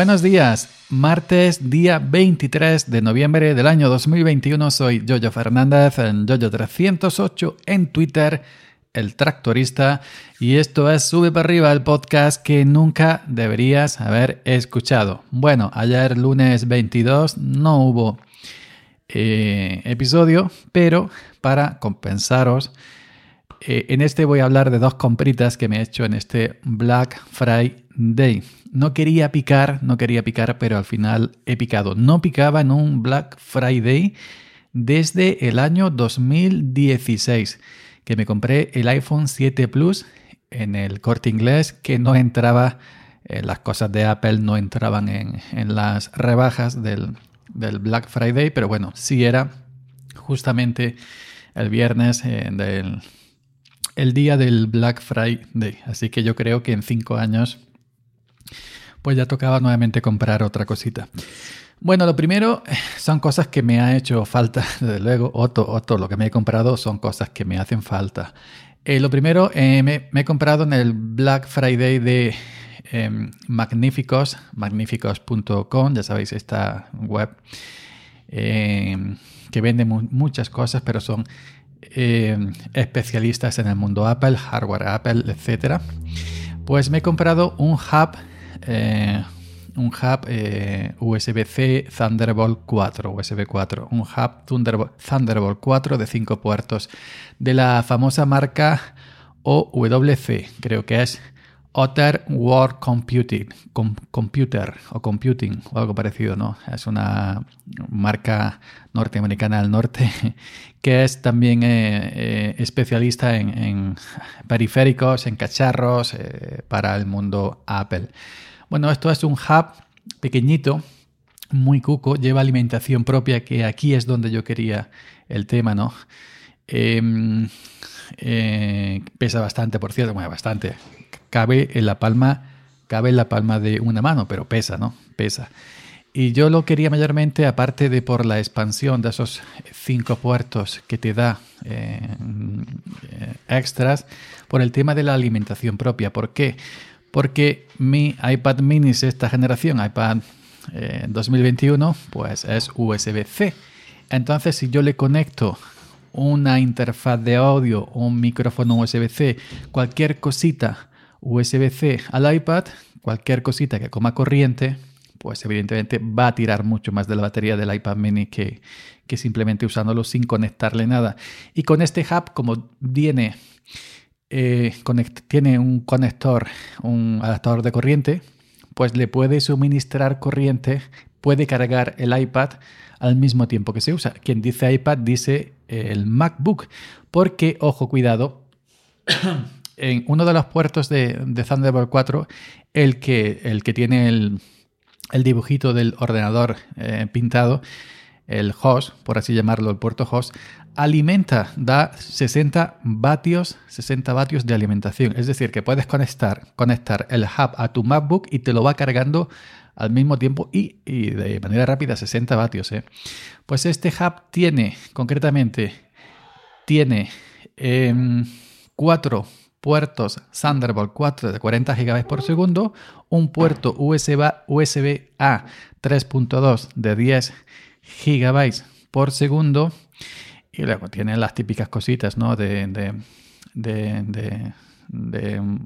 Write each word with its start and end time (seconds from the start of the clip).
Buenos 0.00 0.22
días, 0.22 0.70
martes 0.88 1.68
día 1.68 1.98
23 1.98 2.90
de 2.90 3.02
noviembre 3.02 3.54
del 3.54 3.66
año 3.66 3.90
2021. 3.90 4.70
Soy 4.70 5.04
Jojo 5.06 5.30
Fernández 5.30 5.98
en 5.98 6.26
Jojo308 6.26 7.56
en 7.66 7.86
Twitter, 7.88 8.40
el 8.94 9.14
tractorista, 9.14 10.00
y 10.38 10.56
esto 10.56 10.90
es 10.90 11.04
Sube 11.04 11.30
para 11.30 11.44
arriba, 11.44 11.70
el 11.70 11.82
podcast 11.82 12.42
que 12.42 12.64
nunca 12.64 13.24
deberías 13.26 14.00
haber 14.00 14.40
escuchado. 14.46 15.22
Bueno, 15.30 15.70
ayer 15.74 16.16
lunes 16.16 16.66
22 16.66 17.36
no 17.36 17.84
hubo 17.84 18.18
eh, 19.06 19.82
episodio, 19.84 20.50
pero 20.72 21.10
para 21.42 21.78
compensaros, 21.78 22.72
eh, 23.60 23.86
en 23.88 24.00
este 24.00 24.24
voy 24.24 24.40
a 24.40 24.44
hablar 24.44 24.70
de 24.70 24.78
dos 24.78 24.94
compritas 24.94 25.56
que 25.56 25.68
me 25.68 25.78
he 25.78 25.82
hecho 25.82 26.04
en 26.04 26.14
este 26.14 26.60
Black 26.64 27.22
Friday. 27.30 28.42
No 28.72 28.94
quería 28.94 29.32
picar, 29.32 29.82
no 29.82 29.96
quería 29.96 30.22
picar, 30.22 30.58
pero 30.58 30.78
al 30.78 30.84
final 30.84 31.32
he 31.44 31.56
picado. 31.56 31.94
No 31.94 32.22
picaba 32.22 32.60
en 32.60 32.70
un 32.70 33.02
Black 33.02 33.36
Friday 33.38 34.14
desde 34.72 35.48
el 35.48 35.58
año 35.58 35.90
2016, 35.90 37.60
que 38.04 38.16
me 38.16 38.26
compré 38.26 38.70
el 38.74 38.88
iPhone 38.88 39.28
7 39.28 39.68
Plus 39.68 40.06
en 40.50 40.74
el 40.74 41.00
corte 41.00 41.28
inglés, 41.28 41.72
que 41.72 41.98
no 41.98 42.14
entraba, 42.14 42.78
eh, 43.24 43.42
las 43.42 43.60
cosas 43.60 43.90
de 43.92 44.04
Apple 44.04 44.38
no 44.38 44.56
entraban 44.56 45.08
en, 45.08 45.40
las 45.74 46.10
rebajas 46.12 46.82
del, 46.82 47.16
Black 47.52 48.08
Friday, 48.08 48.50
pero 48.50 48.68
bueno, 48.68 48.92
sí 48.94 49.24
era 49.24 49.50
justamente 50.14 50.96
el 51.54 51.68
viernes 51.68 52.24
eh, 52.24 52.48
del 52.52 53.02
el 53.96 54.12
día 54.12 54.36
del 54.36 54.66
Black 54.66 55.00
Friday. 55.00 55.78
Así 55.86 56.10
que 56.10 56.22
yo 56.22 56.36
creo 56.36 56.62
que 56.62 56.72
en 56.72 56.82
cinco 56.82 57.16
años 57.16 57.58
pues 59.02 59.16
ya 59.16 59.26
tocaba 59.26 59.60
nuevamente 59.60 60.02
comprar 60.02 60.42
otra 60.42 60.66
cosita. 60.66 61.08
Bueno, 61.80 62.04
lo 62.04 62.14
primero 62.14 62.62
son 62.98 63.20
cosas 63.20 63.48
que 63.48 63.62
me 63.62 63.80
ha 63.80 63.96
hecho 63.96 64.24
falta, 64.24 64.64
desde 64.80 65.00
luego. 65.00 65.30
Otro, 65.34 65.66
otro, 65.68 65.98
lo 65.98 66.08
que 66.08 66.16
me 66.16 66.26
he 66.26 66.30
comprado 66.30 66.76
son 66.76 66.98
cosas 66.98 67.30
que 67.30 67.44
me 67.44 67.58
hacen 67.58 67.82
falta. 67.82 68.34
Eh, 68.84 69.00
lo 69.00 69.10
primero, 69.10 69.50
eh, 69.54 69.82
me, 69.82 70.08
he 70.14 70.24
comprado 70.24 70.64
en 70.64 70.72
el 70.72 70.92
Black 70.92 71.46
Friday 71.46 71.98
de 71.98 72.34
eh, 72.92 73.30
Magníficos, 73.46 74.38
magníficos.com, 74.54 75.94
ya 75.94 76.02
sabéis, 76.02 76.32
esta 76.32 76.88
web 76.94 77.30
em, 78.28 79.16
que 79.50 79.60
vende 79.60 79.84
muchas 79.84 80.48
cosas, 80.48 80.82
pero 80.82 81.00
son 81.00 81.24
em, 81.82 82.52
especialistas 82.74 83.58
en 83.58 83.66
el 83.66 83.76
mundo 83.76 84.06
Apple, 84.06 84.36
hardware 84.36 84.88
Apple, 84.88 85.24
etc. 85.26 85.80
Pues 86.64 86.90
me 86.90 86.98
he 86.98 87.02
comprado 87.02 87.54
un 87.58 87.72
hub 87.72 88.16
eh, 88.62 89.22
un 89.76 89.86
hub 89.86 90.26
eh, 90.26 90.94
USB-C 90.98 91.86
Thunderbolt 91.96 92.60
4, 92.66 93.10
USB 93.10 93.46
4, 93.46 93.88
un 93.90 94.00
hub 94.00 94.44
Thunderbolt, 94.44 95.60
4 95.60 95.98
de 95.98 96.06
5 96.06 96.40
puertos 96.40 96.90
de 97.38 97.54
la 97.54 97.82
famosa 97.86 98.26
marca 98.26 98.94
OWC, 99.42 100.48
creo 100.60 100.84
que 100.84 101.02
es 101.02 101.20
Otter 101.72 102.24
World 102.28 102.80
Computing, 102.80 103.48
Computer 104.10 104.74
o 104.90 105.00
Computing 105.00 105.62
o 105.72 105.78
algo 105.78 105.94
parecido, 105.94 106.34
¿no? 106.34 106.56
Es 106.72 106.86
una 106.86 107.44
marca 107.88 108.60
norteamericana 108.92 109.62
del 109.62 109.70
norte 109.70 110.10
que 110.82 111.04
es 111.04 111.22
también 111.22 111.62
eh, 111.62 112.56
especialista 112.58 113.36
en, 113.36 113.94
periféricos, 114.48 115.26
en 115.26 115.36
cacharros 115.36 116.16
para 116.68 116.96
el 116.96 117.06
mundo 117.06 117.62
Apple. 117.66 118.08
Bueno, 118.68 118.90
esto 118.90 119.10
es 119.10 119.22
un 119.22 119.32
hub 119.32 119.66
pequeñito, 120.20 120.82
muy 121.50 121.80
cuco, 121.80 122.16
lleva 122.16 122.40
alimentación 122.40 123.04
propia, 123.04 123.44
que 123.44 123.64
aquí 123.64 123.94
es 123.94 124.06
donde 124.06 124.30
yo 124.30 124.44
quería 124.44 124.90
el 125.28 125.46
tema, 125.46 125.74
¿no? 125.74 125.92
Em, 126.66 127.48
eh, 128.16 129.02
pesa 129.18 129.40
bastante, 129.40 129.78
por 129.78 129.92
cierto, 129.92 130.14
bueno, 130.14 130.30
bastante. 130.30 130.74
Cabe 131.30 131.70
en 131.74 131.86
la 131.86 131.98
palma, 131.98 132.42
cabe 132.88 133.10
en 133.10 133.16
la 133.16 133.28
palma 133.28 133.60
de 133.60 133.80
una 133.80 134.02
mano, 134.02 134.28
pero 134.28 134.46
pesa, 134.46 134.76
¿no? 134.76 134.94
Pesa. 135.16 135.48
Y 136.12 136.32
yo 136.32 136.50
lo 136.50 136.64
quería 136.64 136.90
mayormente, 136.90 137.46
aparte 137.46 137.88
de 137.88 138.02
por 138.02 138.26
la 138.26 138.38
expansión 138.38 139.00
de 139.00 139.10
esos 139.10 139.40
cinco 139.72 140.16
puertos 140.16 140.82
que 140.88 140.98
te 140.98 141.14
da 141.14 141.38
eh, 141.64 142.00
extras, 143.48 144.06
por 144.48 144.60
el 144.60 144.72
tema 144.72 144.96
de 144.96 145.04
la 145.04 145.14
alimentación 145.14 145.78
propia. 145.78 146.12
¿Por 146.12 146.30
qué? 146.30 146.56
porque 147.10 147.66
mi 147.78 148.16
iPad 148.22 148.60
mini 148.60 148.90
es 148.90 149.02
esta 149.02 149.28
generación, 149.28 149.84
iPad 149.84 150.18
2021, 151.08 151.90
eh, 151.90 152.08
pues 152.10 152.44
es 152.44 152.70
USB-C. 152.74 153.54
Entonces, 154.10 154.56
si 154.56 154.68
yo 154.68 154.82
le 154.82 154.96
conecto 154.96 155.58
una 156.12 156.60
interfaz 156.60 157.22
de 157.22 157.36
audio, 157.36 157.86
un 157.86 158.20
micrófono 158.20 158.76
USB-C, 158.76 159.36
cualquier 159.72 160.20
cosita 160.20 160.89
USB-C 161.20 162.00
al 162.10 162.34
iPad, 162.34 162.64
cualquier 163.02 163.42
cosita 163.42 163.78
que 163.78 163.90
coma 163.90 164.14
corriente, 164.14 164.76
pues 165.18 165.44
evidentemente 165.44 165.98
va 165.98 166.28
a 166.28 166.34
tirar 166.34 166.64
mucho 166.64 166.92
más 166.92 167.06
de 167.06 167.16
la 167.16 167.22
batería 167.22 167.56
del 167.56 167.74
iPad 167.74 167.96
mini 167.96 168.26
que, 168.26 168.62
que 169.06 169.16
simplemente 169.16 169.66
usándolo 169.66 170.04
sin 170.04 170.24
conectarle 170.24 170.86
nada. 170.86 171.16
Y 171.54 171.62
con 171.64 171.82
este 171.82 172.00
hub, 172.10 172.32
como 172.32 172.70
viene 172.80 173.36
eh, 174.30 174.72
tiene 175.28 175.58
un 175.58 175.80
conector, 175.80 176.46
un 176.82 177.20
adaptador 177.22 177.62
de 177.62 177.72
corriente, 177.72 178.22
pues 178.74 178.96
le 178.96 179.08
puede 179.08 179.40
suministrar 179.40 180.20
corriente, 180.20 180.80
puede 181.20 181.46
cargar 181.46 181.96
el 181.98 182.16
iPad 182.16 182.50
al 183.00 183.16
mismo 183.16 183.48
tiempo 183.48 183.72
que 183.72 183.80
se 183.80 183.92
usa. 183.92 184.12
Quien 184.12 184.40
dice 184.40 184.72
iPad 184.72 184.98
dice 184.98 185.52
eh, 185.68 185.88
el 185.90 186.06
MacBook, 186.06 186.68
porque, 187.10 187.58
ojo, 187.60 187.88
cuidado, 187.88 188.44
en 189.80 190.04
uno 190.06 190.24
de 190.24 190.32
los 190.32 190.46
puertos 190.46 190.88
de, 190.88 191.14
Thunderbolt 191.48 191.88
4, 191.88 192.28
el 192.74 193.00
que, 193.00 193.40
el 193.44 193.62
que 193.62 193.72
tiene 193.72 194.08
el, 194.08 194.40
dibujito 195.24 195.72
del 195.72 195.94
ordenador 195.98 196.56
eh, 196.76 197.06
pintado, 197.10 197.62
el 198.26 198.54
host, 198.60 198.90
por 199.02 199.18
así 199.18 199.34
llamarlo, 199.34 199.70
el 199.70 199.78
puerto 199.78 200.06
host, 200.08 200.36
alimenta, 200.76 201.52
da 201.56 201.92
60 201.94 202.78
vatios, 202.84 203.58
60 203.68 204.12
vatios 204.12 204.46
de 204.46 204.54
alimentación. 204.54 205.14
Es 205.16 205.26
decir, 205.26 205.50
que 205.50 205.62
puedes 205.62 205.86
conectar, 205.86 206.52
conectar 206.54 207.06
el 207.10 207.24
hub 207.24 207.50
a 207.56 207.72
tu 207.72 207.82
MacBook 207.82 208.28
y 208.30 208.40
te 208.40 208.52
lo 208.52 208.62
va 208.62 208.74
cargando 208.74 209.28
al 209.74 209.90
mismo 209.90 210.18
tiempo 210.18 210.48
y, 210.52 210.76
de 210.84 211.40
manera 211.40 211.66
rápida 211.66 211.96
60 211.96 212.36
vatios. 212.36 212.70
¿eh? 212.70 212.84
Pues 213.46 213.66
este 213.66 213.88
hub 213.88 214.30
tiene, 214.30 214.76
concretamente, 214.92 215.72
tiene 216.66 217.10
em, 217.56 218.24
cuatro 218.76 219.26
puertos 219.60 220.20
Thunderbolt 220.38 220.92
4 220.92 221.32
de 221.32 221.38
40 221.38 221.74
GB 221.74 222.06
por 222.06 222.22
segundo, 222.22 222.72
un 223.08 223.32
puerto 223.32 223.74
USB, 223.76 224.32
USB 224.46 225.10
A 225.18 225.46
3.2 225.82 226.68
de 226.74 226.96
10 226.96 227.32
GB 228.04 228.62
por 228.90 229.10
segundo 229.10 229.72
y 230.52 230.62
luego 230.62 230.88
tiene 230.88 231.16
las 231.16 231.34
típicas 231.34 231.68
cositas, 231.68 232.16
¿no? 232.16 232.36
De, 232.36 232.66
de, 233.54 234.52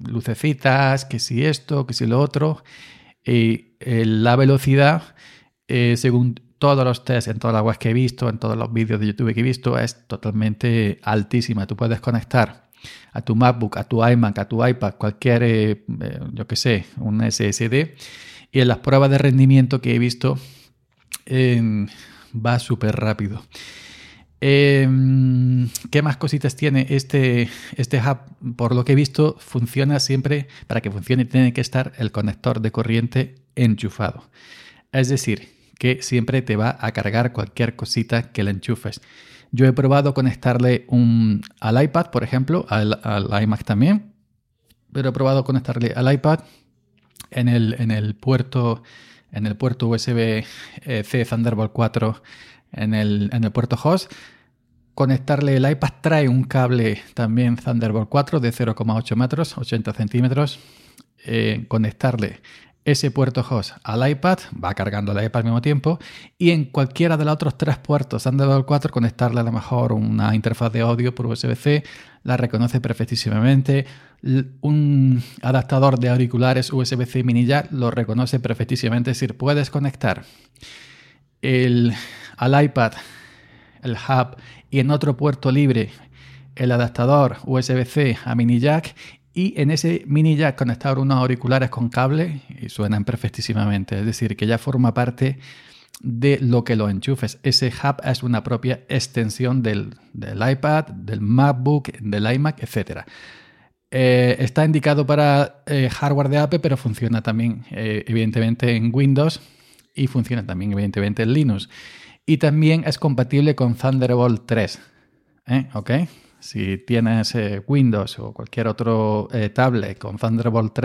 lucecitas, 0.06 1.04
que 1.04 1.18
si 1.18 1.44
esto, 1.44 1.86
que 1.86 1.94
si 1.94 2.06
lo 2.06 2.20
otro. 2.20 2.62
Y 3.24 3.76
eh, 3.80 4.04
la 4.04 4.36
velocidad, 4.36 5.02
eh, 5.66 5.94
según 5.96 6.40
todos 6.58 6.84
los 6.84 7.04
tests, 7.04 7.28
en 7.28 7.38
todas 7.38 7.54
las 7.54 7.62
webs 7.62 7.78
que 7.78 7.90
he 7.90 7.94
visto, 7.94 8.28
en 8.28 8.38
todos 8.38 8.56
los 8.56 8.72
vídeos 8.72 9.00
de 9.00 9.06
YouTube 9.06 9.32
que 9.32 9.40
he 9.40 9.42
visto, 9.44 9.78
es 9.78 10.06
totalmente 10.06 11.00
altísima. 11.02 11.66
Tú 11.66 11.76
puedes 11.76 12.00
conectar 12.00 12.63
a 13.12 13.22
tu 13.22 13.34
MacBook, 13.34 13.76
a 13.76 13.84
tu 13.84 14.06
iMac, 14.06 14.38
a 14.38 14.48
tu 14.48 14.66
iPad, 14.66 14.94
cualquier, 14.94 15.42
eh, 15.44 15.84
yo 16.32 16.46
que 16.46 16.56
sé, 16.56 16.86
un 16.98 17.20
SSD. 17.20 17.94
Y 18.52 18.60
en 18.60 18.68
las 18.68 18.78
pruebas 18.78 19.10
de 19.10 19.18
rendimiento 19.18 19.80
que 19.80 19.94
he 19.94 19.98
visto, 19.98 20.38
va 21.28 22.58
súper 22.58 22.96
rápido. 22.96 23.42
Em, 24.46 25.70
¿Qué 25.90 26.02
más 26.02 26.18
cositas 26.18 26.54
tiene 26.54 26.86
este, 26.90 27.48
este 27.76 27.98
hub? 27.98 28.18
Por 28.56 28.74
lo 28.74 28.84
que 28.84 28.92
he 28.92 28.94
visto, 28.94 29.36
funciona 29.38 29.98
siempre, 30.00 30.48
para 30.66 30.82
que 30.82 30.90
funcione 30.90 31.24
tiene 31.24 31.54
que 31.54 31.62
estar 31.62 31.94
el 31.96 32.12
conector 32.12 32.60
de 32.60 32.70
corriente 32.70 33.36
enchufado. 33.56 34.28
Es 34.92 35.08
decir, 35.08 35.48
que 35.78 36.02
siempre 36.02 36.42
te 36.42 36.56
va 36.56 36.76
a 36.78 36.92
cargar 36.92 37.32
cualquier 37.32 37.74
cosita 37.74 38.32
que 38.32 38.44
le 38.44 38.50
enchufes. 38.50 39.00
Yo 39.54 39.66
he 39.66 39.72
probado 39.72 40.14
conectarle 40.14 40.84
un, 40.88 41.40
al 41.60 41.80
iPad, 41.80 42.10
por 42.10 42.24
ejemplo, 42.24 42.66
al, 42.68 42.98
iMac 43.40 43.62
también, 43.62 44.12
pero 44.92 45.10
he 45.10 45.12
probado 45.12 45.44
conectarle 45.44 45.92
al 45.94 46.12
iPad 46.12 46.40
en 47.30 47.48
el, 47.48 47.76
en 47.78 47.92
el 47.92 48.16
puerto 48.16 48.82
en 49.30 49.46
el 49.46 49.56
puerto 49.56 49.86
USB-C 49.86 50.44
eh, 50.82 51.24
Thunderbolt 51.24 51.70
4 51.72 52.22
en 52.72 52.94
el, 52.94 53.30
en 53.32 53.44
el 53.44 53.52
puerto 53.52 53.78
host 53.80 54.12
conectarle 54.96 55.54
el 55.54 55.70
iPad 55.70 55.90
trae 56.00 56.28
un 56.28 56.42
cable 56.42 57.00
también 57.14 57.54
Thunderbolt 57.54 58.08
4 58.08 58.40
de 58.40 58.52
0,8 58.52 59.14
metros, 59.14 59.56
80 59.56 59.92
centímetros. 59.92 60.58
Eh, 61.26 61.64
conectarle 61.68 62.40
ese 62.84 63.10
puerto 63.10 63.44
host 63.48 63.72
al 63.82 64.08
iPad, 64.08 64.38
va 64.62 64.74
cargando 64.74 65.12
el 65.12 65.24
iPad 65.24 65.40
al 65.40 65.44
mismo 65.44 65.62
tiempo, 65.62 65.98
y 66.36 66.50
en 66.50 66.66
cualquiera 66.66 67.16
de 67.16 67.24
los 67.24 67.34
otros 67.34 67.56
tres 67.56 67.78
puertos 67.78 68.24
Thunderbolt 68.24 68.66
4 68.66 68.90
conectarle 68.92 69.40
a 69.40 69.42
lo 69.42 69.52
mejor 69.52 69.92
una 69.92 70.34
interfaz 70.34 70.72
de 70.72 70.80
audio 70.80 71.14
por 71.14 71.26
USB-C, 71.26 71.82
la 72.24 72.36
reconoce 72.36 72.80
perfectísimamente, 72.80 73.86
un 74.60 75.22
adaptador 75.42 75.98
de 75.98 76.08
auriculares 76.10 76.72
USB-C 76.72 77.24
mini 77.24 77.46
jack 77.46 77.72
lo 77.72 77.90
reconoce 77.90 78.38
perfectísimamente, 78.40 79.10
es 79.10 79.18
decir, 79.18 79.36
puedes 79.36 79.70
conectar 79.70 80.24
el, 81.42 81.92
al 82.36 82.64
iPad, 82.64 82.92
el 83.82 83.92
hub, 83.92 84.36
y 84.70 84.80
en 84.80 84.90
otro 84.90 85.16
puerto 85.16 85.50
libre 85.50 85.90
el 86.56 86.70
adaptador 86.70 87.38
USB-C 87.44 88.18
a 88.24 88.34
mini 88.34 88.60
jack 88.60 88.94
y 89.34 89.60
en 89.60 89.72
ese 89.72 90.04
mini 90.06 90.36
jack 90.36 90.56
conectar 90.56 90.98
unos 90.98 91.18
auriculares 91.18 91.68
con 91.68 91.88
cable 91.88 92.42
y 92.60 92.68
suenan 92.68 93.04
perfectísimamente. 93.04 93.98
Es 93.98 94.06
decir, 94.06 94.36
que 94.36 94.46
ya 94.46 94.58
forma 94.58 94.94
parte 94.94 95.38
de 96.00 96.38
lo 96.40 96.62
que 96.62 96.76
lo 96.76 96.88
enchufes. 96.88 97.38
Ese 97.42 97.68
hub 97.68 97.96
es 98.04 98.22
una 98.22 98.44
propia 98.44 98.84
extensión 98.88 99.62
del, 99.62 99.96
iPad, 100.14 100.84
del 100.86 101.20
MacBook, 101.20 101.92
del 101.98 102.32
iMac, 102.32 102.62
etc. 102.62 103.00
Eh, 103.90 104.36
está 104.38 104.64
indicado 104.64 105.04
para 105.04 105.62
eh, 105.66 105.88
hardware 105.90 106.28
de 106.28 106.38
Apple, 106.38 106.60
pero 106.60 106.76
funciona 106.76 107.20
también 107.20 107.64
eh, 107.72 108.04
evidentemente 108.06 108.74
en 108.76 108.90
Windows 108.94 109.40
y 109.94 110.06
funciona 110.06 110.46
también 110.46 110.72
evidentemente 110.72 111.24
en 111.24 111.32
Linux. 111.32 111.68
Y 112.24 112.36
también 112.36 112.84
es 112.86 112.98
compatible 112.98 113.56
con 113.56 113.74
Thunderbolt 113.74 114.46
3. 114.46 114.80
¿Ok? 115.74 115.90
Si 116.44 116.76
tienes 116.76 117.34
eh, 117.36 117.62
Windows 117.66 118.18
o 118.18 118.34
cualquier 118.34 118.68
otro 118.68 119.28
eh, 119.32 119.48
tablet 119.48 119.96
con 119.96 120.18
Thunderbolt 120.18 120.78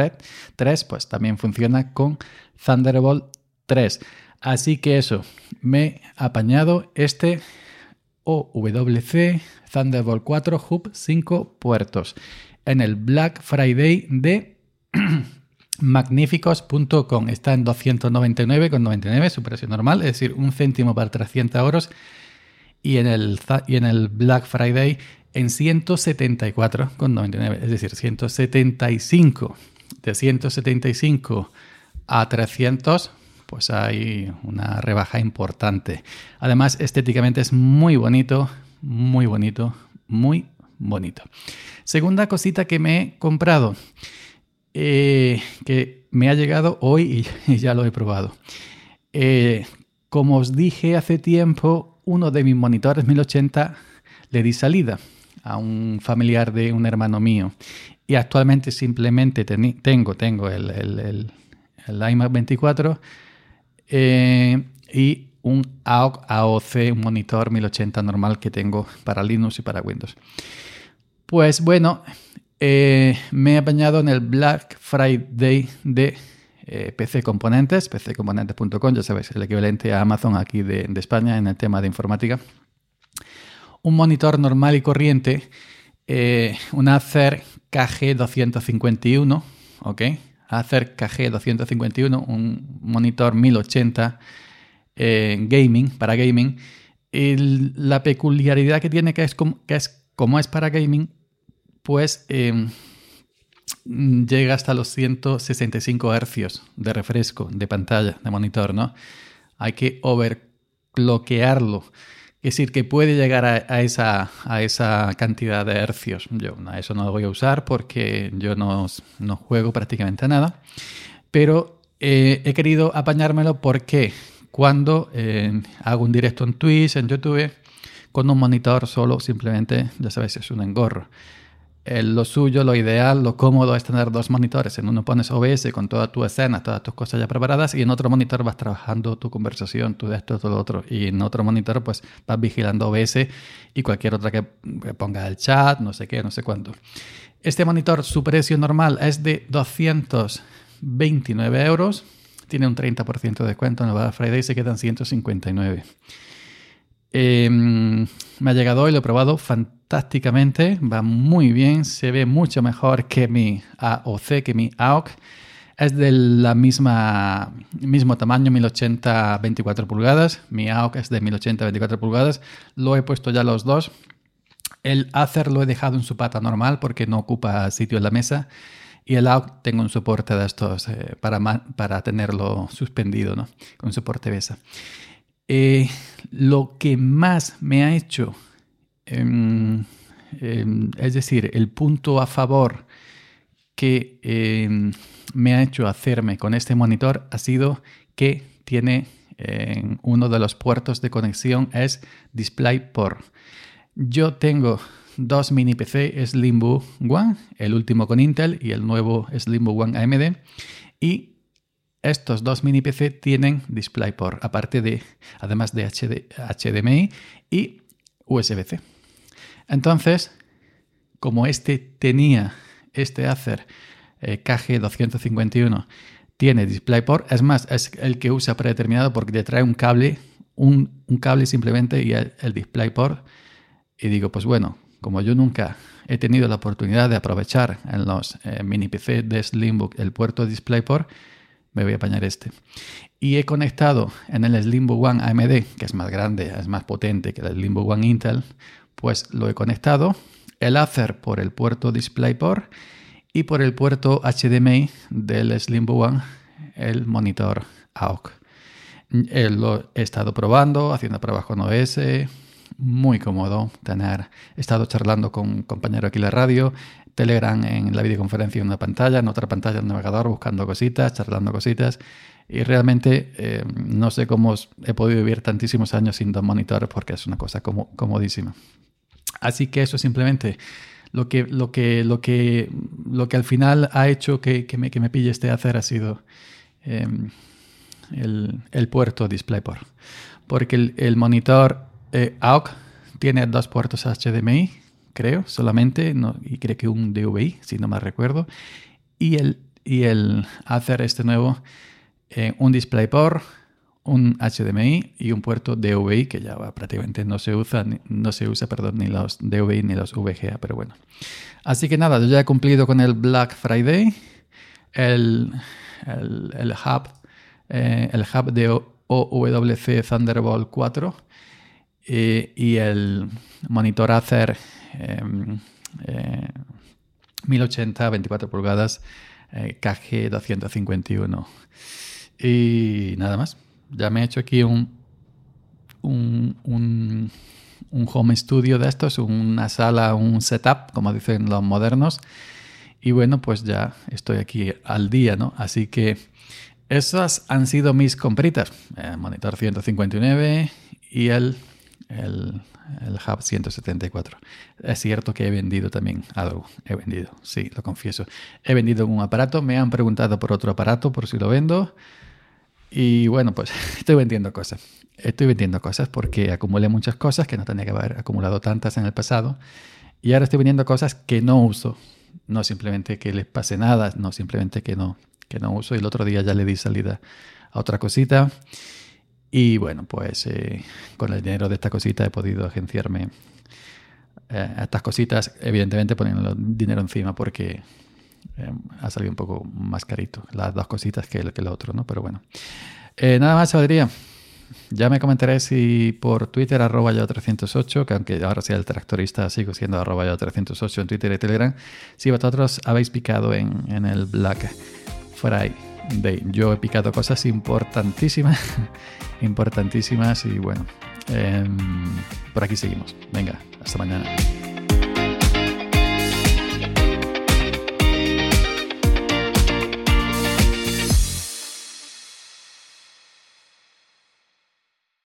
3, 0.56 0.84
pues 0.86 1.10
también 1.10 1.38
funciona 1.38 1.92
con 1.92 2.18
Thunderbolt 2.66 3.26
3. 3.66 4.00
Así 4.40 4.78
que 4.78 4.98
eso, 4.98 5.26
me 5.62 5.84
he 5.84 6.02
apañado 6.16 6.94
este 6.96 7.42
OWC 8.24 9.42
Thunderbolt 9.70 10.24
4 10.24 10.66
Hub 10.70 10.92
5 10.94 11.58
puertos 11.60 12.16
en 12.64 12.80
el 12.80 12.96
Black 12.96 13.42
Friday 13.42 14.08
de 14.10 14.56
magníficos.com. 15.82 17.28
Está 17.28 17.52
en 17.52 17.66
299,99 17.66 19.30
su 19.30 19.44
precio 19.44 19.68
normal, 19.68 20.00
es 20.04 20.08
decir, 20.08 20.36
un 20.36 20.54
céntimo 20.54 20.96
para 20.96 21.12
300 21.12 21.60
euros. 21.60 21.90
Y 22.81 22.98
en 22.98 23.08
el, 23.08 23.40
y 23.68 23.76
en 23.76 23.86
el 23.86 24.08
Black 24.08 24.46
Friday 24.46 24.98
en 25.34 25.48
174,99, 25.48 27.62
es 27.62 27.70
decir, 27.70 27.96
175. 27.96 29.56
De 30.04 30.16
175 30.16 31.52
a 32.08 32.30
300, 32.30 33.12
pues 33.46 33.70
hay 33.70 34.31
una 34.44 34.81
rebaja 34.81 35.20
importante. 35.20 36.04
Además, 36.40 36.78
estéticamente 36.80 37.42
es 37.42 37.54
muy 37.54 37.96
bonito, 37.96 38.50
muy 38.81 39.26
bonito, 39.26 39.76
muy 40.08 40.46
bonito. 40.78 41.24
Segunda 41.84 42.28
cosita 42.28 42.66
que 42.66 42.80
me 42.80 43.02
he 43.02 43.18
comprado, 43.20 43.76
eh, 44.74 45.42
que 45.66 46.08
me 46.12 46.30
ha 46.30 46.34
llegado 46.34 46.78
hoy 46.81 47.28
y, 47.48 47.56
ya 47.58 47.74
lo 47.74 47.86
he 47.86 47.92
probado. 47.92 48.36
Eh, 49.12 49.66
como 50.10 50.38
os 50.38 50.56
dije 50.56 50.96
hace 50.96 51.20
tiempo, 51.20 51.99
uno 52.10 52.32
de 52.32 52.44
mis 52.44 52.56
monitores 52.56 53.06
1080 53.06 53.76
le 54.32 54.44
di 54.44 54.52
salida 54.52 55.00
a 55.44 55.58
un 55.58 56.00
familiar 56.02 56.52
de 56.52 56.74
un 56.74 56.86
hermano 56.86 57.20
mío. 57.20 57.52
Y 58.08 58.16
actualmente 58.16 58.72
simplemente 58.72 59.46
tengo, 59.46 60.16
tengo 60.16 60.50
el, 60.50 60.72
el, 60.72 61.32
el, 61.88 62.12
iMac 62.12 62.32
24 62.32 63.00
eh, 63.90 64.64
y 64.92 65.28
un 65.44 65.62
AOC, 65.84 66.26
AOC, 66.28 66.76
un 66.94 67.02
monitor 67.02 67.52
1080 67.52 68.02
normal 68.02 68.40
que 68.40 68.50
tengo 68.50 68.88
para 69.04 69.22
Linux 69.22 69.60
y 69.60 69.62
para 69.62 69.82
Windows. 69.82 70.16
Pues 71.28 71.62
bueno, 71.62 72.02
eh, 72.60 73.18
me 73.30 73.54
he 73.54 73.58
apañado 73.58 74.00
en 74.00 74.10
el 74.10 74.20
Black 74.20 74.78
Friday 74.80 75.70
de 75.84 76.18
eh, 76.71 76.92
PC 76.92 77.24
Componentes, 77.24 77.89
pccomponentes.com, 77.89 78.94
ya 78.94 79.01
sabéis, 79.01 79.31
el 79.31 79.42
equivalente 79.42 79.92
a 79.92 80.01
Amazon 80.01 80.38
aquí 80.38 80.62
de, 80.62 80.88
España 80.98 81.38
en 81.38 81.48
el 81.48 81.56
tema 81.56 81.81
de 81.81 81.88
informática 81.88 82.39
un 83.81 83.95
monitor 83.95 84.38
normal 84.38 84.75
y 84.75 84.81
corriente, 84.81 85.50
eh, 86.06 86.57
un 86.74 86.89
Acer 86.89 87.44
KG251, 87.71 89.42
¿ok? 89.81 90.01
Acer 90.48 90.95
KG251, 90.95 92.25
un 92.27 92.80
monitor 92.81 93.33
1080 93.33 94.19
eh, 94.95 95.38
gaming, 95.42 95.89
para 95.98 96.16
gaming. 96.16 96.57
Y 97.12 97.38
la 97.38 98.04
peculiaridad 98.04 98.81
que 98.81 98.89
tiene 98.89 99.13
que 99.13 99.24
es 99.24 99.33
como, 99.33 99.66
que 99.66 99.75
es, 99.75 100.06
como 100.16 100.39
es 100.39 100.48
para 100.48 100.69
gaming, 100.69 101.10
pues 101.83 102.25
em, 102.27 102.69
llega 103.86 104.54
hasta 104.54 104.74
los 104.74 104.90
165 104.90 106.14
Hz 106.14 106.62
de 106.76 106.94
refresco 106.94 107.50
de 107.52 107.68
pantalla, 107.68 108.20
de 108.24 108.31
monitor, 108.31 108.74
¿no? 108.74 108.94
Hay 109.58 109.74
que 109.74 110.00
overclockearlo. 110.02 111.84
Es 112.42 112.54
decir, 112.54 112.72
que 112.72 112.86
puede 112.86 113.18
llegar 113.18 113.44
a, 113.46 113.81
esa, 113.81 114.31
a 114.46 114.62
esa 114.62 115.14
cantidad 115.18 115.66
de 115.66 115.74
hercios. 115.74 116.30
Yo 116.31 116.56
eso 116.78 116.94
no 116.94 117.04
lo 117.04 117.12
voy 117.12 117.24
a 117.24 117.30
usar 117.30 117.66
porque 117.66 118.31
yo 118.34 118.56
no, 118.56 118.88
no 119.20 119.36
juego 119.36 119.74
prácticamente 119.74 120.26
nada. 120.28 120.62
Pero 121.31 121.81
eh, 122.00 122.42
he 122.46 122.54
querido 122.54 122.96
apañármelo 122.96 123.60
porque 123.60 124.14
cuando 124.52 125.10
eh, 125.14 125.62
hago 125.84 126.06
un 126.06 126.14
directo 126.14 126.46
en 126.46 126.54
Twitch, 126.54 126.96
en 126.96 127.10
YouTube, 127.10 127.52
con 128.14 128.30
un 128.30 128.40
monitor 128.40 128.88
solo, 128.88 129.20
simplemente, 129.20 129.90
ya 130.00 130.10
sabéis, 130.10 130.38
es 130.38 130.50
un 130.50 130.62
engorro 130.62 131.08
lo 131.86 132.26
suyo, 132.26 132.64
lo 132.64 132.76
ideal, 132.76 133.24
lo 133.24 133.36
cómodo 133.36 133.76
es 133.76 133.84
tener 133.84 134.12
dos 134.12 134.30
monitores. 134.30 134.78
En 134.78 134.88
uno 134.88 135.04
pones 135.04 135.31
OBS 135.31 135.72
con 135.72 135.88
toda 135.88 136.12
tu 136.12 136.24
escena, 136.24 136.62
todas 136.62 136.83
tus 136.83 136.94
cosas 136.94 137.19
ya 137.19 137.28
preparadas 137.28 137.74
y 137.74 137.81
en 137.81 137.90
otro 137.90 138.09
monitor 138.09 138.44
vas 138.44 138.57
trabajando 138.57 139.18
tu 139.18 139.30
conversación, 139.30 139.95
tu 139.95 140.12
esto, 140.12 140.38
todo 140.38 140.52
lo 140.52 140.57
otro. 140.57 140.83
Y 140.90 141.07
en 141.07 141.21
otro 141.21 141.44
monitor 141.44 141.83
pues 141.83 142.04
vas 142.28 142.40
vigilando 142.40 142.90
OBS 142.90 143.28
y 143.74 143.81
cualquier 143.81 144.14
otra 144.14 144.30
que 144.30 144.44
ponga 144.44 145.28
el 145.28 145.38
chat, 145.38 145.80
no 145.80 145.94
sé 145.94 146.07
qué, 146.07 146.21
no 146.21 146.31
sé 146.31 146.44
cuánto. 146.44 146.74
Este 147.42 147.66
monitor, 147.66 148.04
su 148.04 148.24
precio 148.24 148.57
normal 148.57 149.00
es 149.02 149.24
de 149.24 149.45
229 149.50 151.66
euros. 151.66 152.04
Tiene 152.48 152.68
un 152.68 152.76
30% 152.76 153.38
de 153.38 153.48
descuento 153.48 153.83
en 153.83 153.90
el 153.90 154.12
Friday 154.12 154.40
y 154.40 154.44
se 154.44 154.56
quedan 154.56 154.78
159. 154.78 155.83
Em, 157.12 158.07
me 158.40 158.52
ha 158.52 158.54
llegado 158.54 158.83
hoy, 158.83 158.92
lo 158.92 159.00
he 159.00 159.02
probado 159.02 159.38
fantásticamente, 159.90 160.80
va 160.81 161.02
muy 161.02 161.52
bien, 161.52 161.84
se 161.84 162.12
ve 162.12 162.28
mucho 162.28 162.62
mejor 162.62 163.06
que 163.06 163.28
mi 163.28 163.64
AOC, 163.80 164.44
que 164.44 164.54
mi 164.54 164.69
AOC. 164.78 165.10
Es 165.78 165.96
de 165.96 166.12
la 166.12 166.54
misma 166.54 167.54
mismo 167.80 168.16
tamaño, 168.16 168.52
1080 168.52 169.40
24 169.40 169.88
pulgadas. 169.88 170.42
Mi 170.52 170.69
AOC 170.69 170.98
es 170.98 171.10
de 171.10 171.22
1080 171.22 171.66
24 171.66 172.00
pulgadas. 172.00 172.40
Lo 172.76 172.96
he 172.98 173.02
puesto 173.02 173.31
ya 173.31 173.44
los 173.44 173.64
dos. 173.64 173.92
El 174.84 175.10
Acer 175.12 175.52
lo 175.52 175.64
he 175.64 175.66
dejado 175.66 175.96
en 175.96 176.04
su 176.04 176.16
pata 176.16 176.40
normal 176.40 176.80
porque 176.80 177.08
no 177.08 177.18
ocupa 177.18 177.72
sitio 177.72 177.98
en 177.98 178.04
la 178.04 178.12
mesa. 178.12 178.48
Y 179.06 179.16
el 179.16 179.26
AOC 179.26 179.64
tengo 179.64 179.81
un 179.81 179.90
soporte 179.90 180.36
de 180.36 180.46
estos 180.46 180.88
eh, 180.88 181.16
para, 181.19 181.40
para 181.76 182.04
tenerlo 182.04 182.68
suspendido, 182.72 183.36
¿no? 183.36 183.48
Con 183.78 183.92
soporte 183.92 184.30
BESA. 184.30 184.60
Eh, 185.48 185.90
lo 186.30 186.76
que 186.78 186.96
más 186.96 187.56
me 187.60 187.84
ha 187.84 187.96
hecho, 187.96 188.36
em, 189.09 189.83
em, 190.39 190.92
es 190.97 191.13
decir, 191.13 191.51
el 191.54 191.69
punto 191.69 192.21
a 192.21 192.28
favor 192.28 192.85
que 193.75 194.19
em, 194.23 194.92
me 195.33 195.54
ha 195.54 195.61
hecho 195.61 195.87
hacerme 195.87 196.37
con 196.37 196.54
este 196.54 196.75
monitor 196.75 197.28
ha 197.31 197.37
sido 197.37 197.81
que 198.16 198.44
tiene 198.66 199.07
uno 200.01 200.28
de 200.28 200.37
los 200.37 200.54
puertos 200.54 200.99
de 200.99 201.09
conexión 201.09 201.69
es 201.71 202.01
DisplayPort. 202.33 203.21
Yo 203.95 204.33
tengo 204.33 204.81
dos 205.19 205.51
mini 205.51 205.75
PC 205.75 206.25
Slimbook 206.25 206.83
One, 207.07 207.35
el 207.57 207.73
último 207.73 208.07
con 208.07 208.19
Intel 208.19 208.59
y 208.61 208.71
el 208.71 208.85
nuevo 208.85 209.28
Slimbook 209.37 209.80
One 209.80 209.97
AMD, 209.97 210.37
y 210.99 211.35
estos 212.01 212.44
dos 212.44 212.63
mini 212.63 212.81
PC 212.81 213.09
tienen 213.11 213.61
DisplayPort, 213.68 214.44
aparte 214.44 214.81
de, 214.81 215.01
además 215.39 215.73
de 215.73 215.85
HDMI 215.85 217.09
y 217.49 217.81
USB-C. 218.25 218.80
Entonces, 219.69 220.31
como 221.19 221.45
este 221.45 221.78
tenía, 221.78 222.54
este 222.94 223.28
Acer 223.28 223.68
eh, 224.19 224.44
KG251 224.44 225.85
tiene 226.38 226.66
DisplayPort, 226.66 227.31
es 227.31 227.42
más, 227.42 227.68
es 227.69 227.92
el 227.99 228.18
que 228.18 228.31
usa 228.31 228.57
predeterminado 228.57 229.14
porque 229.14 229.31
te 229.31 229.44
trae 229.44 229.61
un 229.61 229.73
cable, 229.73 230.18
un, 230.56 231.04
cable 231.21 231.45
simplemente 231.45 232.02
y 232.04 232.14
el, 232.14 232.54
DisplayPort. 232.54 233.26
Y 233.97 234.07
digo, 234.07 234.31
pues 234.31 234.45
bueno, 234.45 234.78
como 235.02 235.21
yo 235.21 235.35
nunca 235.35 235.76
he 236.07 236.18
tenido 236.18 236.47
la 236.47 236.56
oportunidad 236.56 237.09
de 237.09 237.18
aprovechar 237.18 237.80
en 237.92 238.06
los 238.06 238.40
eh, 238.44 238.64
mini 238.64 238.88
PC 238.88 239.23
de 239.23 239.44
Slimbook 239.44 239.99
el 239.99 240.11
puerto 240.11 240.45
DisplayPort, 240.45 241.09
me 241.73 241.83
voy 241.83 241.94
a 241.94 241.97
apañar 241.97 242.23
este. 242.23 242.52
Y 243.19 243.35
he 243.35 243.45
conectado 243.45 244.11
en 244.28 244.45
el 244.45 244.61
Slimbo 244.61 244.95
One 244.95 245.21
AMD, 245.21 245.64
que 245.78 245.85
es 245.85 245.94
más 245.94 246.09
grande, 246.09 246.54
es 246.57 246.68
más 246.68 246.85
potente 246.85 247.33
que 247.33 247.42
el 247.42 247.54
Slimbo 247.54 247.81
One 247.81 248.07
Intel, 248.07 248.44
pues 249.00 249.34
lo 249.34 249.50
he 249.50 249.54
conectado. 249.54 250.16
El 250.60 250.78
Acer 250.78 251.20
por 251.22 251.40
el 251.40 251.52
puerto 251.52 251.92
DisplayPort 251.92 252.72
y 253.34 253.44
por 253.44 253.62
el 253.62 253.74
puerto 253.74 254.22
HDMI 254.24 254.90
del 255.10 255.58
Slimbo 255.60 255.94
One, 255.94 256.22
el 256.76 257.06
monitor 257.06 257.64
AOC. 257.94 258.32
Eh, 259.12 259.50
lo 259.50 259.90
he 259.96 260.02
estado 260.02 260.34
probando, 260.34 260.94
haciendo 260.94 261.20
pruebas 261.22 261.46
con 261.46 261.62
OS, 261.62 262.00
muy 262.78 263.20
cómodo 263.20 263.72
tener. 263.84 264.30
He 264.56 264.62
estado 264.62 264.86
charlando 264.86 265.32
con 265.32 265.50
un 265.50 265.64
compañero 265.64 266.08
aquí 266.08 266.18
en 266.18 266.24
la 266.24 266.32
radio, 266.32 266.74
Telegram 267.16 267.64
en 267.64 267.96
la 267.96 268.02
videoconferencia 268.02 268.62
en 268.62 268.68
una 268.68 268.80
pantalla, 268.80 269.20
en 269.20 269.28
otra 269.28 269.48
pantalla 269.48 269.80
en 269.80 269.86
el 269.86 269.90
navegador, 269.90 270.28
buscando 270.28 270.66
cositas, 270.66 271.14
charlando 271.14 271.52
cositas. 271.52 272.00
Y 272.48 272.64
realmente 272.64 273.32
eh, 273.38 273.64
no 273.86 274.10
sé 274.10 274.26
cómo 274.26 274.56
he 274.84 274.94
podido 274.94 275.20
vivir 275.20 275.42
tantísimos 275.42 275.94
años 275.94 276.16
sin 276.16 276.32
dos 276.32 276.44
monitores 276.44 276.90
porque 276.90 277.14
es 277.14 277.28
una 277.28 277.38
cosa 277.38 277.62
como, 277.62 277.96
comodísima. 277.96 278.56
Así 279.42 279.68
que 279.68 279.81
eso 279.81 279.98
simplemente 279.98 280.57
lo 281.12 281.30
que, 281.30 281.44
lo 281.44 281.71
que, 281.71 282.04
lo 282.04 282.21
que, 282.21 282.69
lo 283.09 283.30
que 283.30 283.38
al 283.38 283.44
final 283.44 283.90
ha 283.94 284.09
hecho 284.09 284.42
que, 284.42 284.66
que, 284.66 284.78
me, 284.78 284.92
que 284.92 285.00
me 285.00 285.09
pille 285.09 285.30
este 285.30 285.50
hacer 285.50 285.78
ha 285.78 285.81
sido 285.81 286.21
em, 286.83 287.31
el, 288.12 288.62
el, 288.71 288.88
puerto 288.90 289.28
DisplayPort. 289.28 289.81
Porque 290.48 290.76
el, 290.76 290.94
el 290.98 291.16
monitor 291.16 291.86
eh, 292.12 292.38
tiene 293.19 293.45
dos 293.48 293.68
puertos 293.68 294.06
HDMI, 294.06 294.71
creo, 295.14 295.44
solamente, 295.48 296.16
y 296.44 296.57
creo 296.57 296.78
que 296.78 296.88
un 296.88 297.14
DVI, 297.14 297.57
si 297.62 297.78
no 297.78 297.88
me 297.88 298.00
recuerdo. 298.00 298.48
Y 299.18 299.36
el, 299.36 299.59
y 299.83 300.04
el 300.04 300.45
Acer 300.66 301.02
este 301.02 301.24
nuevo 301.24 301.62
eh, 302.30 302.54
un 302.59 302.71
DisplayPort, 302.71 303.44
un 304.09 304.37
HDMI 304.39 305.13
y 305.18 305.31
un 305.31 305.42
puerto 305.42 305.75
DVI 305.75 306.25
que 306.25 306.42
ya 306.42 306.57
prácticamente 306.73 307.23
no 307.25 307.39
se 307.39 307.56
usa, 307.56 307.85
no 308.07 308.31
se 308.31 308.47
usa, 308.47 308.68
perdón, 308.68 308.97
ni 308.97 309.07
los 309.07 309.37
DVI 309.39 309.83
ni 309.83 309.95
los 309.95 310.13
VGA, 310.13 310.57
pero 310.59 310.75
bueno. 310.75 310.95
Así 311.63 311.87
que 311.89 311.97
nada, 311.97 312.19
yo 312.19 312.25
ya 312.25 312.39
he 312.39 312.45
cumplido 312.45 312.87
con 312.87 312.99
el 312.99 313.13
Black 313.13 313.56
Friday, 313.56 314.13
el, 314.94 315.51
el, 316.06 316.73
hub, 316.73 317.09
eh, 317.69 318.09
el 318.11 318.21
hub 318.21 318.51
de 318.51 318.81
OWC 319.07 320.07
Thunderbolt 320.07 320.69
4 320.69 321.16
eh, 322.07 322.54
y 322.56 322.78
el 322.78 323.30
monitor 323.68 324.11
Acer 324.11 324.57
1080 327.45 328.09
24 328.09 328.49
pulgadas 328.49 329.01
KG 329.51 330.30
251 330.30 331.47
y 332.39 333.16
nada 333.18 333.37
más. 333.37 333.57
Ya 333.92 334.10
me 334.10 334.22
he 334.22 334.24
hecho 334.24 334.40
aquí 334.40 334.64
un, 334.64 334.90
un, 336.02 336.56
un, 336.64 338.08
home 338.12 338.36
studio 338.36 338.80
de 338.80 338.88
estos, 338.88 339.18
una 339.18 339.69
sala, 339.69 340.16
un 340.16 340.42
setup, 340.42 340.92
como 340.94 341.14
dicen 341.14 341.50
los 341.50 341.64
modernos. 341.64 342.19
Y 343.02 343.12
bueno, 343.12 343.42
pues 343.42 343.64
ya 343.64 343.94
estoy 344.12 344.38
aquí 344.38 344.74
al 344.84 345.10
día, 345.10 345.36
¿no? 345.36 345.54
Así 345.58 345.88
que 345.88 346.18
esas 346.90 347.46
han 347.48 347.68
sido 347.68 347.94
mis 347.94 348.16
compritas. 348.16 348.72
El 348.98 349.18
monitor 349.18 349.56
159 349.56 350.72
y 351.12 351.30
el, 351.30 351.56
el, 352.10 352.62
el 353.02 353.14
Hub 353.14 353.42
174. 353.42 354.38
Es 354.84 355.00
cierto 355.00 355.34
que 355.34 355.48
he 355.48 355.52
vendido 355.52 355.90
también 355.90 356.24
algo. 356.36 356.66
He 356.86 356.96
vendido, 356.96 357.30
sí, 357.42 357.72
lo 357.76 357.84
confieso. 357.84 358.26
He 358.64 358.74
vendido 358.74 359.06
un 359.06 359.22
aparato. 359.22 359.62
Me 359.62 359.78
han 359.78 359.90
preguntado 359.90 360.40
por 360.40 360.52
otro 360.52 360.72
aparato, 360.72 361.12
por 361.12 361.28
si 361.28 361.38
lo 361.38 361.48
vendo. 361.48 361.96
Y 362.92 363.28
bueno, 363.28 363.54
pues 363.54 363.72
estoy 363.98 364.16
vendiendo 364.16 364.54
cosas. 364.54 364.81
Estoy 365.18 365.48
vendiendo 365.48 365.81
cosas 365.81 366.10
porque 366.10 366.52
acumulé 366.52 366.90
muchas 366.90 367.16
cosas 367.16 367.48
que 367.48 367.58
no 367.58 367.66
tenía 367.66 367.86
que 367.86 367.92
haber 367.92 368.18
acumulado 368.19 368.62
tantas 368.62 368.98
en 368.98 369.06
el 369.06 369.14
pasado. 369.14 369.58
Y 370.22 370.34
ahora 370.34 370.46
estoy 370.46 370.58
vendiendo 370.58 370.86
cosas 370.86 371.16
que 371.16 371.42
no 371.42 371.62
uso. 371.64 371.98
No 372.48 372.64
simplemente 372.64 373.19
que 373.19 373.34
les 373.34 373.46
pase 373.46 373.78
nada, 373.78 374.14
no 374.18 374.31
simplemente 374.31 374.81
que 374.81 374.96
no, 374.96 375.18
que 375.48 375.60
no 375.60 375.72
uso. 375.72 375.96
Y 375.96 376.00
el 376.00 376.06
otro 376.06 376.26
día 376.26 376.42
ya 376.42 376.54
le 376.54 376.66
di 376.66 376.76
salida 376.76 377.19
a 377.72 377.80
otra 377.80 378.00
cosita. 378.00 378.52
Y 379.52 379.78
bueno, 379.78 380.04
pues 380.04 380.46
eh, 380.48 380.84
con 381.18 381.34
el 381.34 381.42
dinero 381.42 381.69
de 381.69 381.76
esta 381.76 381.90
cosita 381.90 382.26
he 382.26 382.30
podido 382.30 382.66
agenciarme 382.66 383.30
eh, 384.50 384.74
a 384.78 384.84
estas 384.84 385.02
cositas, 385.02 385.56
evidentemente 385.62 386.16
poniendo 386.16 386.56
dinero 386.56 387.02
encima 387.02 387.34
porque 387.36 387.81
eh, 388.58 388.72
ha 389.02 389.10
salido 389.10 389.31
un 389.31 389.36
poco 389.36 389.64
más 389.64 390.06
carito 390.06 390.44
las 390.52 390.74
dos 390.74 390.88
cositas 390.88 391.28
que, 391.28 391.44
lo 391.44 391.72
otro, 391.72 391.94
¿no? 391.94 392.06
Pero 392.06 392.22
bueno. 392.22 392.42
Eh, 393.18 393.38
nada 393.40 393.56
más, 393.56 393.74
Valeria. 393.74 394.10
Ya 394.92 395.10
me 395.10 395.19
comentaré 395.19 395.60
si 395.60 396.18
por 396.19 396.48
Twitter, 396.48 396.81
arroba 396.81 397.12
yo 397.12 397.26
308, 397.26 398.06
que 398.06 398.14
aunque 398.14 398.44
ahora 398.44 398.62
sea 398.62 398.76
el 398.76 398.86
tractorista, 398.86 399.50
sigo 399.50 399.74
siendo 399.74 400.00
arroba 400.00 400.26
yo 400.26 400.38
308 400.38 401.02
en 401.02 401.08
Twitter 401.08 401.31
y 401.31 401.38
Telegram, 401.40 401.74
si 402.18 402.30
vosotros 402.30 402.80
habéis 402.86 403.10
picado 403.10 403.54
en, 403.54 403.86
en 403.88 404.06
el 404.06 404.26
Black 404.26 404.72
Friday. 405.36 405.74
Yo 406.46 406.74
he 406.74 406.78
picado 406.78 407.12
cosas 407.12 407.46
importantísimas, 407.46 408.60
importantísimas 409.42 410.46
y 410.46 410.60
bueno, 410.60 410.86
em, 411.28 411.78
por 412.54 412.64
aquí 412.64 412.76
seguimos. 412.76 413.16
Venga, 413.31 413.60
hasta 413.84 413.98
mañana. 413.98 414.26